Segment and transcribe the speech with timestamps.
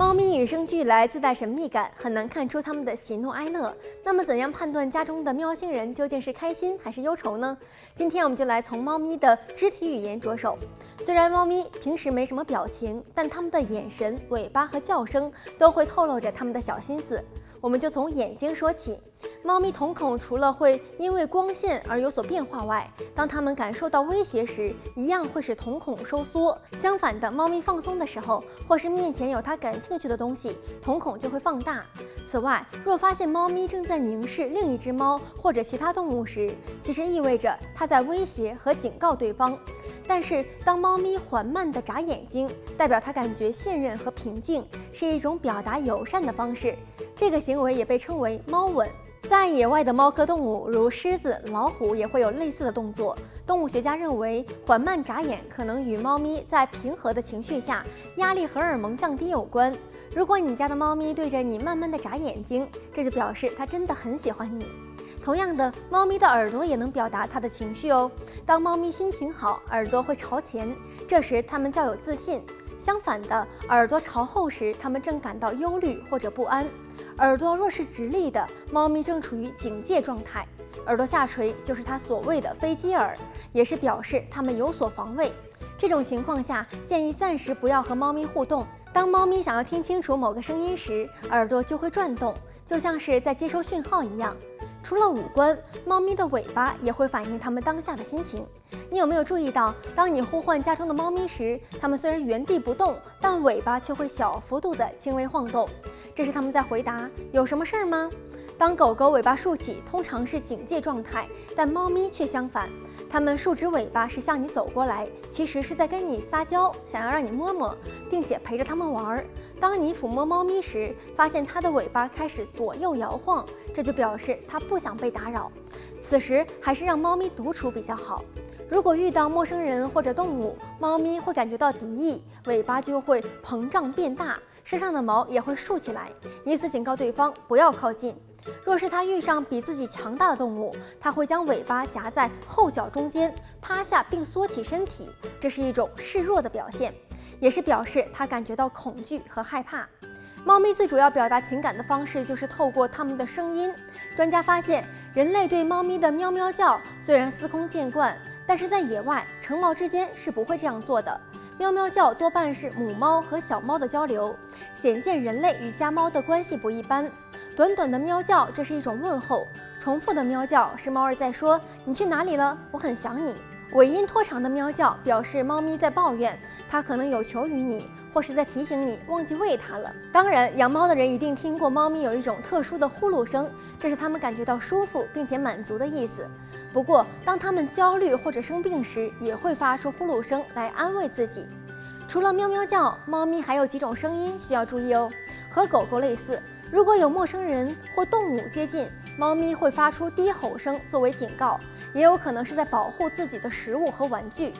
[0.00, 3.76] 猫咪与生俱来自带神秘感，很难看出它们的喜怒哀乐。
[4.02, 7.54] 那么，怎样判断家中的喵星人究竟是开心还是忧愁呢？
[7.94, 10.56] 今天我们就来从猫咪的肢体语言着手。
[11.02, 17.24] 虽然猫咪平时没什么表情，但它们的眼神、尾巴和叫声都会透露着它们的小心思。
[17.58, 19.00] 我们就从眼睛说起。
[19.42, 26.56] 猫咪瞳孔除了会因为光线而有所变化外，当它们感受到威胁时，一样会使瞳孔收缩。
[26.76, 31.84] 相反的，猫咪放松的时候，或是面前有它感兴趣的东西，瞳孔就会放大。
[32.24, 39.58] 此外，若发现猫咪正在凝视另一只猫或者其他动物时，其实意味着它在威胁和警告对方。
[40.06, 46.76] 但是，当猫猫咪缓慢地眨眼睛，代表它感觉信任和平静，是一种表达友善的方式。
[47.14, 48.90] 这个行为也被称为猫吻。
[49.22, 53.16] 在野外的猫科动物，如狮子、老虎，也会有类似的动作。
[53.46, 59.72] 动物学家认为，缓慢眨眼可能与猫咪在平和的情绪下，压力荷尔蒙降低有关。
[60.12, 64.66] 如果你家的猫咪对着你慢慢地眨眼睛，这就表示它真的很喜欢你。
[65.22, 68.10] 同样的，猫咪的耳朵也能表达它的情绪哦。
[68.46, 70.74] 当猫咪心情好，耳朵会朝前，
[71.06, 72.40] 这时它们较有自信；
[72.78, 76.66] 相反的，耳朵朝后时，它们正感到忧虑或者不安。
[77.18, 80.42] 耳朵若是直立的，猫咪正处于警戒状态；
[80.86, 83.14] 耳朵下垂就是它所谓的飞机耳，
[83.52, 85.32] 也是表示它们有所防卫。
[85.76, 88.66] 这种情况下，建议暂时不要和猫咪互动。
[88.92, 92.34] 当猫咪想要听清楚某个声音时，耳朵就会转动，
[92.64, 94.34] 就像是在接收讯号一样。
[94.82, 98.46] 除了五官，猫咪的尾巴也会反映它们当下的心情。
[98.90, 105.68] 你有没有注意到，当你呼唤家中的猫咪时，它们虽然原地不动，但尾巴却会小幅度的轻微晃动？
[106.14, 108.10] 这是它们在回答：“有什么事儿吗？”
[108.60, 112.68] 当狗狗尾巴竖起，通常是警戒状态，但猫咪却相反，
[113.08, 117.74] 它们竖直尾巴是向你走过来，其实是在跟你撒娇，想要让你摸摸，
[118.10, 119.26] 并且陪着它们玩儿。
[119.58, 125.50] 当你抚摸猫咪时，发现它的尾巴开始左右摇晃，这就表示它不想被打扰。
[125.98, 128.22] 此时还是让猫咪独处比较好。
[128.68, 134.38] 如果遇到陌生人或者动物，猫咪会感觉到敌意，尾巴就会膨胀变大。
[134.62, 136.12] 身上的毛也会竖起来，
[136.44, 138.14] 以此警告对方不要靠近。
[138.64, 146.94] 若是它遇上比自己强大的动物，它会将尾巴夹在后脚中间，趴下并缩起身体，这是一种示弱的表现，
[147.38, 149.88] 也是表示它感觉到恐惧和害怕。
[150.42, 153.70] 猫咪最主要表达情感的方式就是透过它们的声音。
[154.16, 161.20] 专家发现，人类对猫咪的喵喵叫虽然司空见惯，但是在野外，成猫之间是不会这样做的。
[161.58, 164.34] 喵喵叫多半是母猫和小猫的交流，
[164.72, 167.10] 显见人类与家猫的关系不一般。
[167.60, 169.46] 短短的喵叫，这是一种问候；
[169.78, 172.56] 重复的喵叫是猫儿在说“你去哪里了？
[172.70, 173.36] 我很想你”。
[173.76, 177.86] 尾音拖长的喵叫表示猫咪在抱怨，它可能有求于你。
[178.14, 179.94] 或是在提醒你忘记喂它了。
[180.10, 183.46] 当然，养猫的人一定听过猫咪有一种特殊的呼噜声，
[183.78, 186.26] 这是它们感觉到舒服并且满足的意思。
[186.72, 191.46] 不过，当它们焦虑或者生病时，也会发出呼噜声来安慰自己。
[192.08, 195.10] 除了喵喵叫，猫咪还有几种声音需要注意哦。
[195.50, 201.58] 和狗狗类似，如果有陌生人或动物接近，猫咪会发出低吼声作为警告，
[201.92, 204.52] 也有可能是在保护自己的食物和玩具。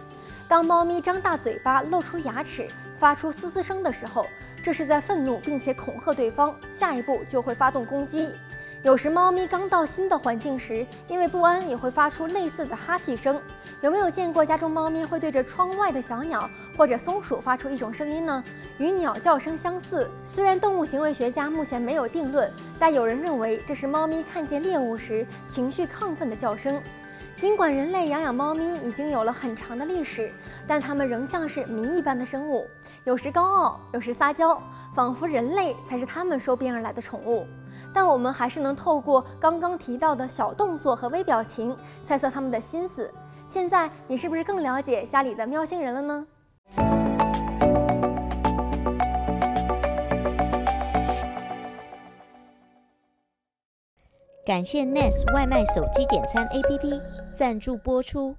[0.49, 2.67] 当猫咪张大嘴巴，露出牙齿，
[2.97, 4.27] 发出嘶嘶声的时候，
[4.61, 8.35] 这是在愤怒并且恐吓对方，下一步就会发动攻击。
[8.83, 13.39] 有时猫咪刚到新的环境时，因为不安也会发出类似的哈气声。
[13.83, 16.49] 有没有见过家中猫咪会对着窗外的小鸟
[16.79, 18.43] 或者松鼠发出一种声音呢？
[18.79, 20.11] 与鸟叫声相似。
[20.25, 26.83] 虽然动物行为学家目前没有定论，但有人认为这是猫咪看见猎物时情绪亢奋的叫声。
[27.37, 30.33] 尽管人类养养猫咪已经有了很长的历史，
[30.67, 32.67] 但它们仍像是谜一般的生物，
[33.05, 34.59] 有时高傲，有时撒娇，
[34.95, 37.47] 仿佛人类才是它们收编而来的宠物。
[37.93, 43.13] 但我们还是能透过刚刚提到的小动作和微表情，猜测他们的心思。
[43.47, 46.27] 现在你是不是更了解家里的喵星人了呢？
[54.47, 57.01] 感谢 Nest 外卖手机点餐 APP。
[57.33, 58.35] 赞助播出。